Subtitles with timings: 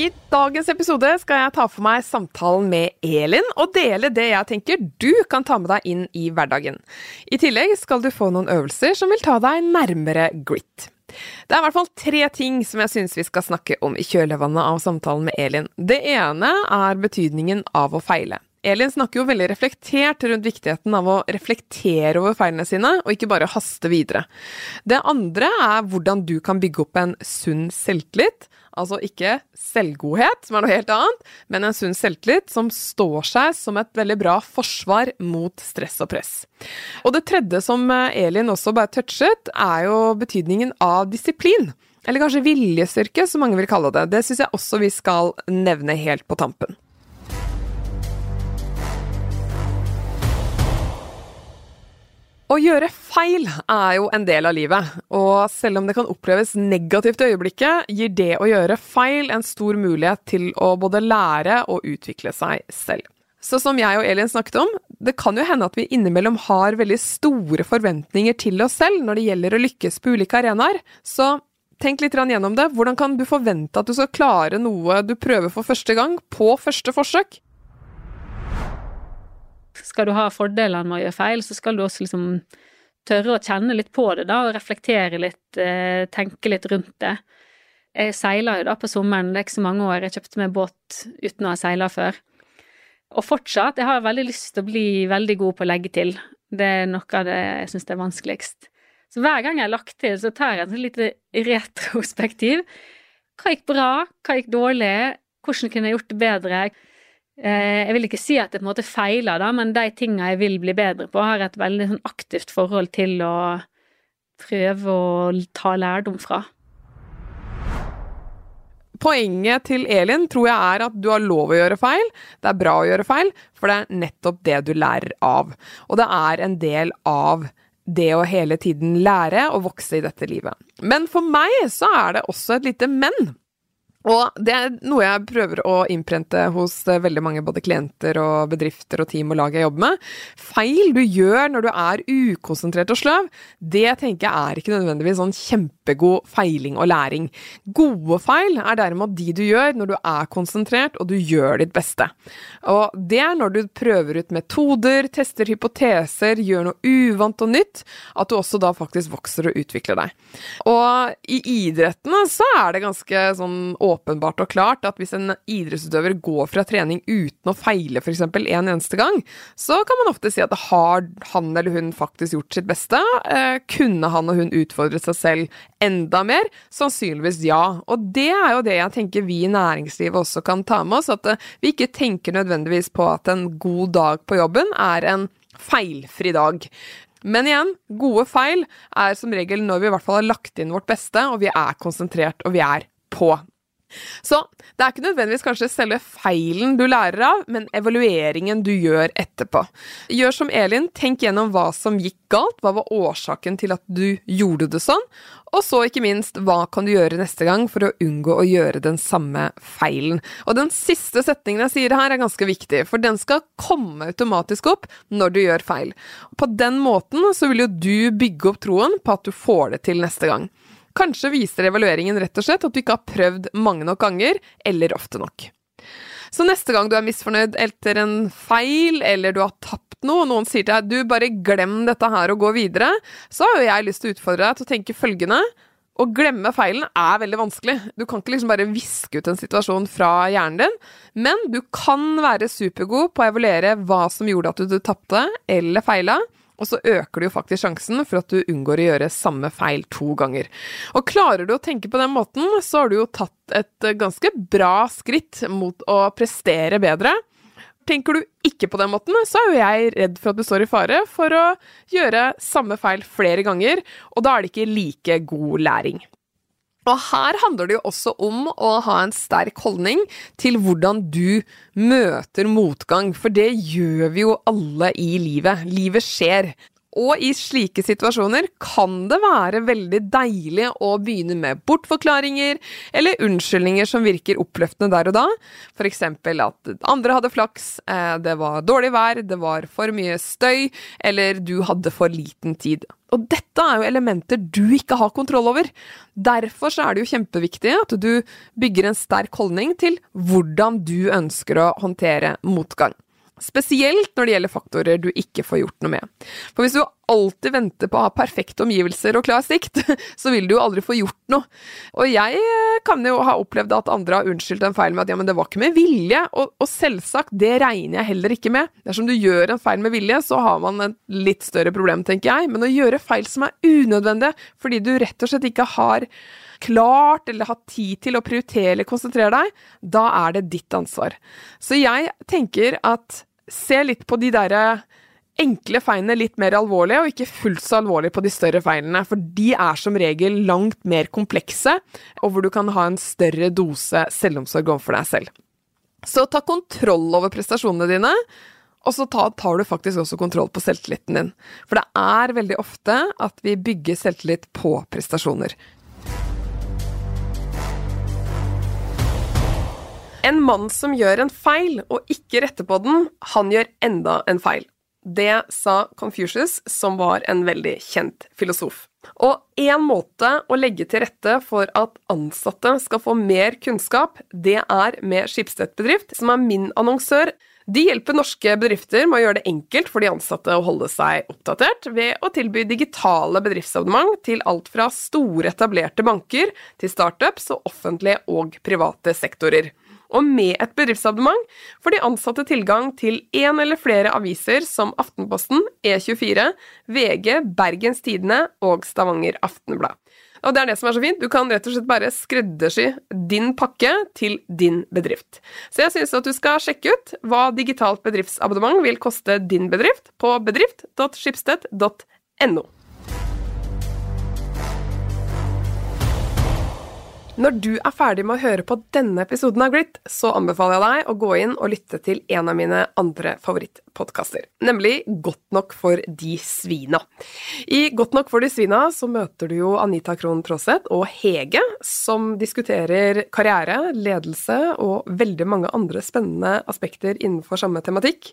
[0.00, 4.48] I dagens episode skal jeg ta for meg samtalen med Elin og dele det jeg
[4.48, 6.78] tenker du kan ta med deg inn i hverdagen.
[7.28, 10.88] I tillegg skal du få noen øvelser som vil ta deg nærmere grit.
[11.10, 14.06] Det er i hvert fall tre ting som jeg syns vi skal snakke om i
[14.06, 15.68] kjølvannet av samtalen med Elin.
[15.76, 18.40] Det ene er betydningen av å feile.
[18.62, 23.28] Elin snakker jo veldig reflektert rundt viktigheten av å reflektere over feilene sine, og ikke
[23.30, 24.26] bare haste videre.
[24.84, 28.50] Det andre er hvordan du kan bygge opp en sunn selvtillit.
[28.76, 33.56] Altså ikke selvgodhet, som er noe helt annet, men en sunn selvtillit som står seg
[33.56, 36.34] som et veldig bra forsvar mot stress og press.
[37.02, 41.72] Og det tredje som Elin også bare touchet, er jo betydningen av disiplin.
[42.04, 44.06] Eller kanskje viljestyrke, som mange vil kalle det.
[44.12, 46.76] Det syns jeg også vi skal nevne helt på tampen.
[52.50, 56.56] Å gjøre feil er jo en del av livet, og selv om det kan oppleves
[56.58, 61.60] negativt i øyeblikket, gir det å gjøre feil en stor mulighet til å både lære
[61.70, 63.06] og utvikle seg selv.
[63.38, 66.74] Så som jeg og Elin snakket om, det kan jo hende at vi innimellom har
[66.80, 71.36] veldig store forventninger til oss selv når det gjelder å lykkes på ulike arenaer, så
[71.80, 72.72] tenk litt gjennom det.
[72.74, 76.56] Hvordan kan du forvente at du skal klare noe du prøver for første gang, på
[76.58, 77.38] første forsøk?
[79.86, 82.26] Skal du ha fordelene med å gjøre feil, så skal du også liksom
[83.08, 87.16] tørre å kjenne litt på det, da, og reflektere litt, eh, tenke litt rundt det.
[87.96, 90.52] Jeg seiler jo da på sommeren, det er ikke så mange år, jeg kjøpte meg
[90.54, 92.18] båt uten å ha seila før.
[93.18, 96.12] Og fortsatt, jeg har veldig lyst til å bli veldig god på å legge til.
[96.50, 98.70] Det er noe av det jeg syns er vanskeligst.
[99.10, 101.08] Så hver gang jeg har lagt til, så tar jeg et lite
[101.48, 102.62] retrospektiv.
[103.40, 103.90] Hva gikk bra?
[104.22, 104.94] Hva gikk dårlig?
[105.42, 106.62] Hvordan kunne jeg gjort det bedre?
[107.40, 110.32] Eh, jeg vil ikke si at det på en måte feiler, da, men de tinga
[110.34, 113.36] jeg vil bli bedre på, har et veldig sånn aktivt forhold til å
[114.40, 116.42] prøve å ta lærdom fra.
[119.00, 122.10] Poenget til Elin tror jeg er at du har lov å gjøre feil.
[122.44, 125.54] Det er bra å gjøre feil, for det er nettopp det du lærer av.
[125.88, 127.48] Og det er en del av
[127.88, 130.52] det å hele tiden lære og vokse i dette livet.
[130.84, 133.32] Men for meg så er det også et lite men.
[134.08, 138.48] Og det er noe jeg prøver å innprente hos eh, veldig mange både klienter og
[138.54, 140.06] bedrifter og team og lag jeg jobber med.
[140.40, 143.28] Feil du gjør når du er ukonsentrert og sløv,
[143.60, 147.28] det tenker jeg er ikke nødvendigvis sånn kjempegod feiling og læring.
[147.76, 151.76] Gode feil er derimot de du gjør når du er konsentrert og du gjør ditt
[151.76, 152.08] beste.
[152.72, 157.84] Og det er når du prøver ut metoder, tester hypoteser, gjør noe uvant og nytt,
[158.16, 160.16] at du også da faktisk vokser og utvikler deg.
[160.70, 166.16] Og i idrettene så er det ganske sånn åpenbart og klart at hvis en idrettsutøver
[166.22, 168.22] går fra trening uten å feile f.eks.
[168.26, 169.20] en eneste gang,
[169.58, 173.00] så kan man ofte si at har han eller hun faktisk gjort sitt beste?
[173.24, 176.48] Eh, kunne han og hun utfordret seg selv enda mer?
[176.74, 177.62] Sannsynligvis ja.
[177.90, 181.12] Og det er jo det jeg tenker vi i næringslivet også kan ta med oss,
[181.12, 185.30] at eh, vi ikke tenker nødvendigvis på at en god dag på jobben er en
[185.60, 186.66] feilfri dag.
[187.22, 188.64] Men igjen, gode feil
[188.96, 191.50] er som regel når vi i hvert fall har lagt inn vårt beste, og vi
[191.52, 193.34] er konsentrert og vi er på.
[194.22, 194.42] Så
[194.76, 199.64] det er ikke nødvendigvis kanskje selve feilen du lærer av, men evalueringen du gjør etterpå.
[200.14, 204.20] Gjør som Elin, tenk gjennom hva som gikk galt, hva var årsaken til at du
[204.30, 205.02] gjorde det sånn,
[205.50, 208.82] og så ikke minst, hva kan du gjøre neste gang for å unngå å gjøre
[208.84, 210.20] den samme feilen.
[210.46, 214.70] Og den siste setningen jeg sier her er ganske viktig, for den skal komme automatisk
[214.70, 215.92] opp når du gjør feil.
[216.38, 219.82] På den måten så vil jo du bygge opp troen på at du får det
[219.90, 220.46] til neste gang.
[220.98, 224.94] Kanskje viser evalueringen rett og slett at du ikke har prøvd mange nok ganger, eller
[224.96, 225.50] ofte nok.
[226.30, 230.30] Så neste gang du er misfornøyd etter en feil, eller du har tapt noe, og
[230.30, 232.92] noen sier til deg du bare glem dette her og gå videre,
[233.32, 235.40] så har jo jeg lyst til å utfordre deg til å tenke følgende
[236.00, 237.76] å glemme feilen er veldig vanskelig.
[237.98, 240.76] Du kan ikke liksom bare viske ut en situasjon fra hjernen din,
[241.26, 245.84] men du kan være supergod på å evaluere hva som gjorde at du tapte eller
[245.84, 246.16] feila,
[246.60, 249.86] og så øker du jo faktisk sjansen for at du unngår å gjøre samme feil
[249.92, 250.50] to ganger.
[250.94, 254.30] Og klarer du å tenke på den måten, så har du jo tatt et ganske
[254.52, 257.16] bra skritt mot å prestere bedre.
[257.88, 260.66] Tenker du ikke på den måten, så er jo jeg redd for at du står
[260.66, 261.44] i fare for å
[261.90, 263.82] gjøre samme feil flere ganger,
[264.14, 266.02] og da er det ikke like god læring.
[266.88, 270.00] Og her handler det jo også om å ha en sterk holdning
[270.40, 271.42] til hvordan du
[271.76, 275.66] møter motgang, for det gjør vi jo alle i livet.
[275.68, 276.54] Livet skjer.
[276.98, 282.58] Og i slike situasjoner kan det være veldig deilig å begynne med bortforklaringer
[282.98, 285.26] eller unnskyldninger som virker oppløftende der og da.
[285.90, 290.66] Eksempel at andre hadde flaks, eh, det var dårlig vær, det var for mye støy,
[290.98, 292.84] eller du hadde for liten tid.
[293.14, 295.68] Og dette er jo elementer du ikke har kontroll over.
[296.14, 298.10] Derfor er det jo kjempeviktig at du
[298.60, 302.94] bygger en sterk holdning til hvordan du ønsker å håndtere motgang.
[303.40, 306.26] Spesielt når det gjelder faktorer du ikke får gjort noe med.
[306.52, 309.82] For hvis du alltid venter på å ha perfekte omgivelser og klar sikt,
[310.20, 311.46] så vil du jo aldri få gjort noe.
[311.98, 315.14] Og jeg eh, kan jo ha opplevd at andre har unnskyldt en feil med at
[315.14, 318.54] ja, men det var ikke med vilje, og, og selvsagt, det regner jeg heller ikke
[318.54, 318.70] med.
[318.86, 320.98] Dersom du gjør en feil med vilje, så har man et
[321.30, 325.24] litt større problem, tenker jeg, men å gjøre feil som er unødvendige fordi du rett
[325.24, 326.06] og slett ikke har
[326.60, 331.16] klart eller hatt tid til å prioritere eller konsentrere deg, da er det ditt ansvar.
[331.62, 334.64] Så jeg tenker at se litt på de derre
[335.40, 339.04] enkle feilene litt mer alvorlige, og ikke fullt så alvorlige på de større feilene.
[339.08, 341.76] For de er som regel langt mer komplekse,
[342.22, 345.42] og hvor du kan ha en større dose selvomsorg overfor deg selv.
[346.08, 348.14] Så ta kontroll over prestasjonene dine,
[348.88, 351.28] og så tar, du faktisk også kontroll på selvtilliten din.
[351.68, 355.52] For det er veldig ofte at vi bygger selvtillit på prestasjoner.
[360.24, 364.40] En mann som gjør en feil og ikke retter på den, han gjør enda en
[364.40, 364.64] feil.
[365.04, 368.86] Det sa Confucius, som var en veldig kjent filosof.
[369.24, 374.60] Og én måte å legge til rette for at ansatte skal få mer kunnskap, det
[374.60, 377.32] er med Skipstedt bedrift, som er min annonsør.
[377.70, 381.28] De hjelper norske bedrifter med å gjøre det enkelt for de ansatte å holde seg
[381.32, 387.70] oppdatert, ved å tilby digitale bedriftsabonnement til alt fra store, etablerte banker til startups og
[387.70, 389.72] offentlige og private sektorer
[390.10, 391.46] og med et bedriftsabonnement
[391.84, 396.50] får de ansatte tilgang til én eller flere aviser som Aftenposten, E24,
[396.90, 399.94] VG, Bergens Tidende og Stavanger Aftenblad.
[400.40, 402.86] Og det er det som er så fint, du kan rett og slett bare skreddersy
[403.28, 405.32] din pakke til din bedrift.
[405.68, 410.06] Så jeg syns at du skal sjekke ut hva digitalt bedriftsabonnement vil koste din bedrift
[410.22, 412.62] på bedrift.skipsted.no.
[417.40, 420.82] Når du er ferdig med å høre på denne episoden av Grit, så anbefaler jeg
[420.84, 423.89] deg å gå inn og lytte til en av mine andre favorittpodkaster,
[424.64, 427.00] nemlig Godt nok for de svina.
[427.66, 431.62] I Godt nok for de svina så møter du jo Anita Krohn Traaseth og Hege,
[431.84, 438.32] som diskuterer karriere, ledelse og veldig mange andre spennende aspekter innenfor samme tematikk.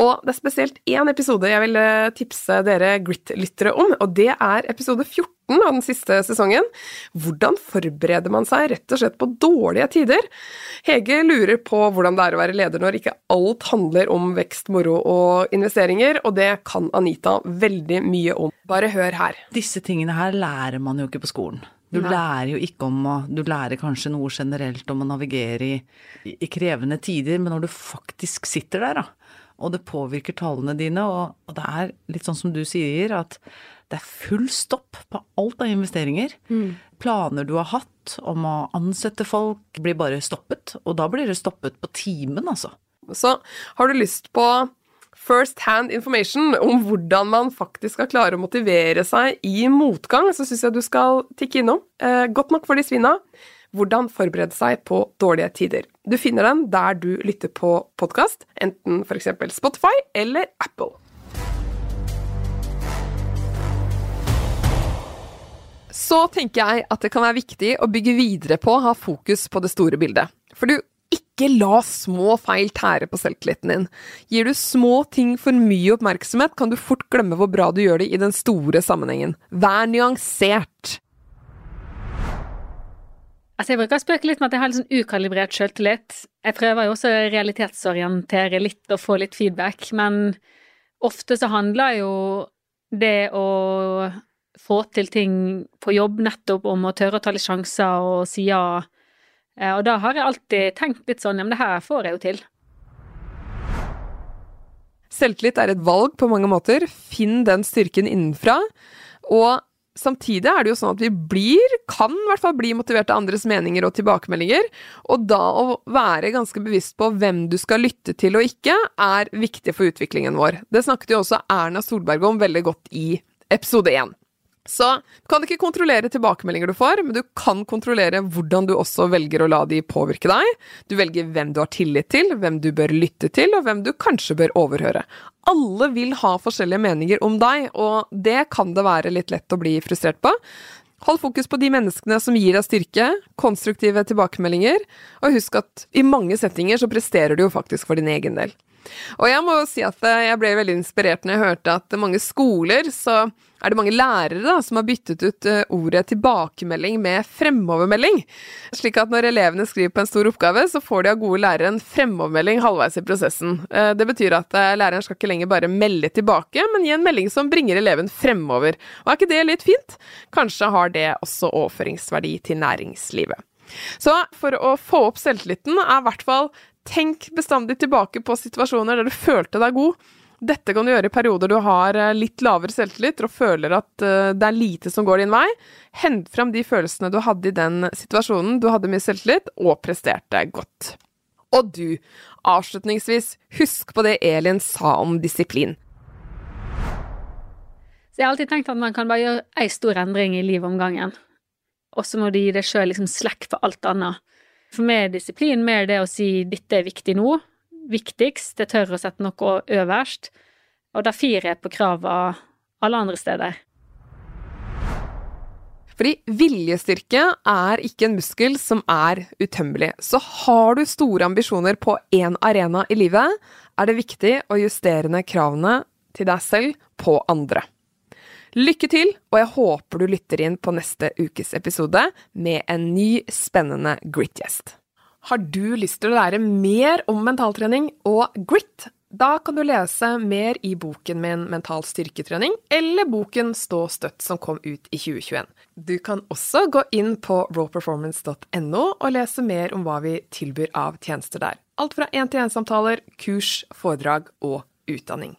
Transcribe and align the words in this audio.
Og 0.00 0.24
det 0.24 0.34
er 0.34 0.40
spesielt 0.40 0.80
én 0.88 1.10
episode 1.12 1.50
jeg 1.50 1.64
vil 1.66 1.80
tipse 2.16 2.60
dere 2.66 2.96
Grit-lyttere 3.04 3.74
om, 3.76 3.96
og 4.00 4.14
det 4.16 4.32
er 4.34 4.70
episode 4.70 5.06
14 5.06 5.34
av 5.54 5.76
den 5.76 5.82
siste 5.84 6.18
sesongen. 6.26 6.64
Hvordan 7.14 7.58
forbereder 7.60 8.32
man 8.32 8.46
seg 8.48 8.70
rett 8.72 8.94
og 8.94 9.00
slett 9.00 9.18
på 9.20 9.28
dårlige 9.42 9.88
tider? 9.98 10.26
Hege 10.86 11.22
lurer 11.26 11.60
på 11.62 11.84
hvordan 11.94 12.18
det 12.18 12.26
er 12.26 12.36
å 12.36 12.40
være 12.40 12.56
leder 12.56 12.82
når 12.82 12.98
ikke 12.98 13.16
alt 13.32 13.68
handler 13.70 14.10
om 14.12 14.32
vekst, 14.36 14.70
moro 14.74 14.95
og 15.02 15.54
investeringer, 15.54 16.20
og 16.24 16.36
det 16.38 16.50
kan 16.68 16.90
Anita 16.96 17.38
veldig 17.44 18.02
mye 18.06 18.36
om. 18.46 18.52
Bare 18.68 18.90
hør 18.92 19.16
her. 19.18 19.40
Disse 19.54 19.82
tingene 19.84 20.16
her 20.16 20.36
lærer 20.36 20.82
man 20.82 21.00
jo 21.00 21.08
ikke 21.10 21.24
på 21.24 21.32
skolen. 21.32 21.64
Du 21.94 22.00
Nei. 22.02 22.10
lærer 22.10 22.50
jo 22.50 22.58
ikke 22.66 22.88
om 22.88 23.04
å 23.06 23.16
Du 23.30 23.44
lærer 23.46 23.78
kanskje 23.78 24.10
noe 24.10 24.26
generelt 24.32 24.90
om 24.90 25.04
å 25.04 25.06
navigere 25.06 25.68
i, 25.68 25.76
i 26.34 26.48
krevende 26.50 26.98
tider, 26.98 27.38
men 27.38 27.54
når 27.54 27.66
du 27.66 27.70
faktisk 27.70 28.48
sitter 28.50 28.82
der, 28.82 29.02
da, 29.02 29.36
og 29.56 29.72
det 29.72 29.86
påvirker 29.88 30.36
tallene 30.36 30.74
dine, 30.76 31.04
og, 31.06 31.36
og 31.48 31.56
det 31.56 31.64
er 31.64 31.94
litt 32.12 32.26
sånn 32.26 32.38
som 32.38 32.52
du 32.52 32.62
sier, 32.68 33.14
at 33.16 33.38
det 33.88 34.00
er 34.00 34.06
full 34.06 34.48
stopp 34.50 34.98
på 35.12 35.20
alt 35.38 35.62
av 35.62 35.70
investeringer. 35.70 36.34
Mm. 36.50 36.74
Planer 37.02 37.46
du 37.46 37.54
har 37.60 37.70
hatt 37.70 38.16
om 38.26 38.44
å 38.48 38.56
ansette 38.76 39.26
folk, 39.26 39.62
blir 39.82 39.96
bare 39.98 40.18
stoppet. 40.24 40.74
Og 40.84 40.98
da 40.98 41.06
blir 41.12 41.30
det 41.30 41.38
stoppet 41.38 41.78
på 41.80 41.90
timen, 41.94 42.50
altså. 42.50 42.72
Så 43.14 43.36
har 43.78 43.88
du 43.88 43.94
lyst 43.94 44.32
på 44.34 44.44
first 45.26 45.60
hand 45.66 45.92
information 45.94 46.54
om 46.60 46.84
hvordan 46.86 47.30
man 47.32 47.50
faktisk 47.54 47.98
skal 47.98 48.10
klare 48.10 48.38
å 48.38 48.42
motivere 48.42 49.04
seg 49.06 49.40
i 49.46 49.66
motgang, 49.72 50.30
så 50.34 50.46
syns 50.46 50.64
jeg 50.66 50.76
du 50.76 50.82
skal 50.84 51.24
tikke 51.38 51.62
innom. 51.62 51.82
Eh, 52.02 52.26
godt 52.30 52.54
nok 52.54 52.68
for 52.68 52.78
de 52.78 52.86
svina. 52.86 53.16
Hvordan 53.76 54.08
forberede 54.12 54.54
seg 54.56 54.84
på 54.88 55.02
dårlige 55.20 55.50
tider. 55.58 55.88
Du 56.06 56.16
finner 56.20 56.46
den 56.46 56.68
der 56.72 56.94
du 56.96 57.16
lytter 57.26 57.50
på 57.52 57.80
podkast, 57.98 58.46
enten 58.62 59.02
f.eks. 59.04 59.28
Spotify 59.56 59.92
eller 60.16 60.48
Apple. 60.62 60.94
Så 65.96 66.26
tenker 66.30 66.60
jeg 66.60 66.84
at 66.92 67.02
det 67.02 67.10
kan 67.10 67.24
være 67.24 67.40
viktig 67.40 67.76
å 67.82 67.88
bygge 67.90 68.14
videre 68.16 68.58
på 68.62 68.76
å 68.76 68.82
ha 68.84 68.92
fokus 68.94 69.48
på 69.48 69.62
det 69.64 69.72
store 69.72 69.98
bildet. 70.00 70.30
For 70.56 70.70
du, 70.70 70.76
ikke 71.36 71.52
la 71.60 71.82
små 71.84 72.38
feil 72.40 72.70
tære 72.72 73.10
på 73.10 73.18
selvtilliten 73.20 73.72
din. 73.72 73.82
Gir 74.32 74.48
du 74.48 74.54
små 74.56 75.04
ting 75.12 75.34
for 75.36 75.52
mye 75.52 75.92
oppmerksomhet, 75.92 76.56
kan 76.56 76.72
du 76.72 76.78
fort 76.80 77.04
glemme 77.12 77.36
hvor 77.36 77.50
bra 77.52 77.68
du 77.76 77.82
gjør 77.84 78.00
det 78.00 78.08
i 78.08 78.20
den 78.20 78.32
store 78.32 78.80
sammenhengen. 78.80 79.36
Vær 79.52 79.84
nyansert. 79.92 80.96
Altså 83.56 83.72
Jeg 83.72 83.80
bruker 83.80 83.96
å 83.96 84.04
spøke 84.04 84.28
litt 84.28 84.40
med 84.40 84.48
at 84.48 84.56
jeg 84.56 84.62
har 84.62 84.72
litt 84.72 84.80
sånn 84.80 85.04
ukalibrert 85.04 85.56
selvtillit. 85.56 86.18
Jeg 86.44 86.56
prøver 86.56 86.88
jo 86.88 86.96
også 86.96 87.12
å 87.12 87.22
realitetsorientere 87.32 88.60
litt 88.60 88.96
og 88.96 89.00
få 89.00 89.20
litt 89.20 89.36
feedback, 89.36 89.90
men 89.96 90.34
ofte 91.04 91.36
så 91.36 91.48
handler 91.52 92.00
jo 92.00 92.12
det 92.96 93.28
å 93.36 94.08
få 94.60 94.82
til 94.96 95.08
ting 95.12 95.32
på 95.84 95.92
jobb 95.92 96.20
nettopp 96.24 96.64
om 96.68 96.88
å 96.88 96.96
tørre 96.96 97.20
å 97.20 97.24
ta 97.24 97.32
litt 97.32 97.44
sjanser 97.44 98.04
og 98.04 98.28
si 98.28 98.48
ja. 98.48 98.80
Eh, 99.56 99.72
og 99.72 99.84
da 99.88 99.96
har 100.02 100.16
jeg 100.16 100.26
alltid 100.26 100.76
tenkt 100.78 101.08
litt 101.08 101.24
sånn, 101.24 101.40
ja, 101.40 101.46
men 101.46 101.54
det 101.54 101.62
her 101.62 101.80
får 101.84 102.08
jeg 102.08 102.16
jo 102.16 102.22
til. 102.26 102.42
Selvtillit 105.16 105.58
er 105.62 105.72
et 105.72 105.86
valg 105.86 106.16
på 106.20 106.28
mange 106.28 106.48
måter. 106.50 106.84
Finn 106.90 107.44
den 107.46 107.64
styrken 107.64 108.08
innenfra. 108.10 108.58
Og 109.32 109.62
samtidig 109.96 110.50
er 110.50 110.64
det 110.64 110.74
jo 110.74 110.78
sånn 110.78 110.92
at 110.92 111.00
vi 111.00 111.08
blir, 111.08 111.76
kan 111.88 112.12
i 112.12 112.26
hvert 112.28 112.42
fall 112.42 112.56
bli 112.58 112.74
motivert 112.76 113.10
av 113.10 113.22
andres 113.22 113.46
meninger 113.48 113.86
og 113.86 113.94
tilbakemeldinger. 113.96 114.68
Og 115.12 115.24
da 115.30 115.40
å 115.56 115.78
være 115.88 116.34
ganske 116.34 116.60
bevisst 116.62 116.98
på 117.00 117.10
hvem 117.16 117.46
du 117.52 117.56
skal 117.60 117.84
lytte 117.86 118.16
til 118.18 118.36
og 118.36 118.44
ikke, 118.44 118.76
er 119.00 119.32
viktig 119.32 119.72
for 119.76 119.88
utviklingen 119.88 120.36
vår. 120.36 120.60
Det 120.68 120.84
snakket 120.84 121.16
jo 121.16 121.22
også 121.22 121.40
Erna 121.52 121.82
Solberg 121.84 122.28
om 122.28 122.42
veldig 122.42 122.66
godt 122.68 122.92
i 122.92 123.08
episode 123.48 123.94
én. 123.94 124.12
Så 124.70 124.88
du 125.00 125.28
kan 125.30 125.44
ikke 125.46 125.58
kontrollere 125.60 126.10
tilbakemeldinger 126.12 126.70
du 126.70 126.76
får, 126.76 127.02
men 127.06 127.16
du 127.16 127.22
kan 127.38 127.64
kontrollere 127.68 128.22
hvordan 128.22 128.68
du 128.68 128.74
også 128.76 129.08
velger 129.12 129.44
å 129.44 129.50
la 129.50 129.62
de 129.68 129.82
påvirke 129.86 130.30
deg. 130.30 130.52
Du 130.90 130.96
velger 130.98 131.30
hvem 131.34 131.52
du 131.54 131.62
har 131.62 131.70
tillit 131.74 132.10
til, 132.12 132.34
hvem 132.36 132.60
du 132.62 132.72
bør 132.76 132.94
lytte 132.94 133.30
til, 133.32 133.54
og 133.56 133.66
hvem 133.66 133.84
du 133.86 133.92
kanskje 133.94 134.38
bør 134.42 134.54
overhøre. 134.58 135.04
Alle 135.46 135.90
vil 135.94 136.16
ha 136.18 136.34
forskjellige 136.42 136.82
meninger 136.82 137.22
om 137.24 137.38
deg, 137.42 137.70
og 137.74 138.10
det 138.10 138.48
kan 138.54 138.74
det 138.74 138.86
være 138.86 139.14
litt 139.14 139.30
lett 139.34 139.54
å 139.54 139.60
bli 139.60 139.78
frustrert 139.84 140.18
på. 140.24 140.34
Hold 141.06 141.20
fokus 141.20 141.46
på 141.46 141.58
de 141.60 141.68
menneskene 141.70 142.16
som 142.22 142.36
gir 142.38 142.56
deg 142.56 142.64
styrke, 142.64 143.10
konstruktive 143.38 144.02
tilbakemeldinger, 144.08 144.80
og 145.22 145.36
husk 145.36 145.60
at 145.60 145.84
i 145.94 146.02
mange 146.06 146.38
settinger 146.40 146.80
så 146.80 146.88
presterer 146.90 147.36
du 147.36 147.44
jo 147.44 147.52
faktisk 147.52 147.86
for 147.86 148.00
din 148.00 148.08
egen 148.10 148.38
del. 148.38 148.54
Og 149.18 149.28
jeg 149.30 149.42
må 149.46 149.58
si 149.68 149.84
at 149.86 150.06
eh, 150.06 150.28
jeg 150.28 150.40
ble 150.40 150.54
veldig 150.60 150.78
inspirert 150.80 151.26
når 151.26 151.36
jeg 151.36 151.44
hørte 151.44 151.76
at 151.80 151.98
mange 152.00 152.20
skoler 152.22 152.90
så 152.94 153.26
er 153.64 153.72
det 153.72 153.78
mange 153.78 153.94
lærere 153.94 154.42
da, 154.44 154.58
som 154.62 154.78
har 154.78 154.84
byttet 154.86 155.22
ut 155.24 155.48
eh, 155.48 155.62
ordet 155.72 156.04
tilbakemelding 156.12 156.98
med 157.02 157.26
fremovermelding. 157.38 158.20
Slik 158.76 159.00
at 159.00 159.12
når 159.12 159.30
elevene 159.30 159.66
skriver 159.68 159.94
på 159.94 160.04
en 160.04 160.10
stor 160.10 160.28
oppgave, 160.30 160.66
så 160.70 160.82
får 160.84 161.06
de 161.06 161.12
av 161.14 161.22
gode 161.22 161.40
lærere 161.42 161.72
en 161.72 161.80
fremovermelding 161.80 162.62
halvveis 162.64 163.00
i 163.00 163.04
prosessen. 163.06 163.58
Eh, 163.70 163.92
det 163.96 164.08
betyr 164.12 164.36
at 164.38 164.60
læreren 164.76 165.04
skal 165.04 165.18
ikke 165.18 165.32
lenger 165.32 165.50
bare 165.50 165.72
melde 165.72 166.12
tilbake, 166.12 166.68
men 166.74 166.86
gi 166.86 166.94
en 166.94 167.06
melding 167.06 167.32
som 167.32 167.50
bringer 167.52 167.80
eleven 167.80 168.12
fremover. 168.12 168.78
Og 169.04 169.12
er 169.12 169.20
ikke 169.20 169.32
det 169.32 169.42
litt 169.48 169.66
fint? 169.66 169.98
Kanskje 170.36 170.70
har 170.72 170.92
det 170.94 171.10
også 171.24 171.50
overføringsverdi 171.50 172.36
til 172.46 172.60
næringslivet. 172.62 173.40
Så 173.98 174.14
for 174.36 174.56
å 174.58 174.74
få 174.78 175.06
opp 175.10 175.20
selvtilliten 175.20 175.78
er 175.82 175.98
i 175.98 176.06
hvert 176.06 176.24
fall 176.26 176.50
Tenk 176.86 177.28
bestandig 177.34 177.78
tilbake 177.82 178.22
på 178.22 178.36
situasjoner 178.38 179.00
der 179.00 179.08
du 179.08 179.14
følte 179.14 179.60
deg 179.62 179.74
god. 179.74 179.98
Dette 180.46 180.74
kan 180.76 180.84
du 180.84 180.92
gjøre 180.92 181.08
i 181.08 181.12
perioder 181.12 181.48
du 181.48 181.56
har 181.64 181.96
eh, 181.96 182.12
litt 182.14 182.42
lavere 182.44 182.72
selvtillit 182.72 183.22
og 183.24 183.32
føler 183.32 183.72
at 183.78 184.04
eh, 184.04 184.34
det 184.36 184.44
er 184.46 184.56
lite 184.56 184.92
som 184.92 185.06
går 185.08 185.22
din 185.22 185.32
vei. 185.32 185.46
Hent 186.02 186.28
fram 186.32 186.52
de 186.52 186.64
følelsene 186.66 187.10
du 187.12 187.18
hadde 187.24 187.50
i 187.50 187.56
den 187.56 187.88
situasjonen 187.96 188.60
du 188.60 188.68
hadde 188.72 188.90
mye 188.92 189.02
selvtillit 189.02 189.48
og 189.56 189.80
presterte 189.84 190.44
godt. 190.52 190.92
Og 191.56 191.72
du, 191.72 191.96
avslutningsvis, 192.44 193.36
husk 193.58 193.94
på 193.96 194.04
det 194.04 194.18
Elin 194.20 194.60
sa 194.60 194.98
om 195.00 195.16
disiplin. 195.22 195.74
Så 198.12 198.20
jeg 198.20 198.26
har 198.26 198.34
alltid 198.34 198.52
tenkt 198.52 198.68
at 198.72 198.80
man 198.80 198.94
kan 198.96 199.08
bare 199.08 199.22
gjøre 199.22 199.44
ei 199.60 199.70
stor 199.72 199.98
endring 200.00 200.36
i 200.36 200.44
livet 200.44 200.68
om 200.68 200.76
gangen. 200.80 201.16
Og 201.96 202.04
så 202.04 202.20
må 202.20 202.28
du 202.32 202.38
gi 202.40 202.52
deg 202.52 202.64
sjøl 202.64 202.90
liksom 202.90 203.08
slekk 203.08 203.48
for 203.48 203.64
alt 203.64 203.88
annet. 203.88 204.20
For 204.72 204.86
meg 204.86 205.06
er 205.06 205.12
disiplin 205.14 205.62
mer 205.64 205.86
det 205.86 206.00
å 206.02 206.08
si 206.10 206.44
'dette 206.44 206.80
er 206.80 206.88
viktig 206.88 207.16
nå', 207.16 207.38
viktigst, 207.90 208.56
det 208.58 208.70
tør 208.72 208.96
å 208.96 209.00
sette 209.00 209.22
noe 209.22 209.60
øverst, 209.66 210.30
og 210.96 211.04
da 211.06 211.12
firer 211.12 211.52
jeg 211.52 211.62
på 211.62 211.72
krava 211.72 212.34
alle 212.82 212.96
andre 213.04 213.16
steder. 213.16 213.56
Fordi 215.96 216.12
viljestyrke 216.28 217.22
er 217.48 217.80
ikke 217.80 218.10
en 218.10 218.18
muskel 218.18 218.58
som 218.60 218.82
er 218.90 219.22
utømmelig. 219.40 219.94
Så 220.04 220.20
har 220.20 220.76
du 220.76 220.84
store 220.84 221.24
ambisjoner 221.24 221.78
på 221.80 221.96
én 222.12 222.36
arena 222.44 222.84
i 222.92 222.98
livet, 222.98 223.32
er 223.80 223.88
det 223.88 223.96
viktig 223.96 224.34
å 224.52 224.60
justere 224.60 225.08
ned 225.08 225.24
kravene 225.28 225.78
til 226.16 226.28
deg 226.28 226.44
selv 226.44 226.76
på 227.00 227.16
andre. 227.32 227.64
Lykke 228.56 228.88
til, 228.88 229.10
og 229.34 229.36
jeg 229.36 229.48
håper 229.52 230.00
du 230.00 230.06
lytter 230.08 230.40
inn 230.40 230.54
på 230.56 230.72
neste 230.72 231.10
ukes 231.20 231.52
episode 231.58 232.06
med 232.32 232.62
en 232.72 232.86
ny, 232.94 233.20
spennende 233.28 233.98
grit-gjest. 234.00 234.78
Har 235.28 235.42
du 235.52 235.74
lyst 235.76 236.00
til 236.00 236.14
å 236.14 236.16
lære 236.16 236.40
mer 236.40 237.02
om 237.12 237.20
mentaltrening 237.26 237.90
og 238.08 238.32
grit? 238.48 238.88
Da 239.12 239.36
kan 239.44 239.58
du 239.58 239.62
lese 239.66 240.14
mer 240.24 240.56
i 240.64 240.72
boken 240.72 241.20
min 241.20 241.44
Mental 241.52 241.84
styrketrening, 241.84 242.56
eller 242.72 243.04
boken 243.12 243.52
Stå 243.52 243.84
støtt 243.92 244.24
som 244.24 244.40
kom 244.40 244.56
ut 244.64 244.88
i 244.88 245.02
2021. 245.04 245.52
Du 245.76 245.98
kan 246.00 246.24
også 246.32 246.64
gå 246.72 246.88
inn 246.96 247.18
på 247.20 247.42
rawperformance.no 247.52 248.84
og 248.96 249.08
lese 249.12 249.44
mer 249.44 249.76
om 249.76 249.84
hva 249.84 250.00
vi 250.00 250.16
tilbyr 250.32 250.72
av 250.72 250.96
tjenester 251.04 251.44
der. 251.44 251.60
Alt 251.76 252.00
fra 252.00 252.08
én-til-én-samtaler, 252.08 253.04
kurs, 253.20 253.66
foredrag 253.76 254.32
og 254.40 254.62
utdanning. 254.88 255.36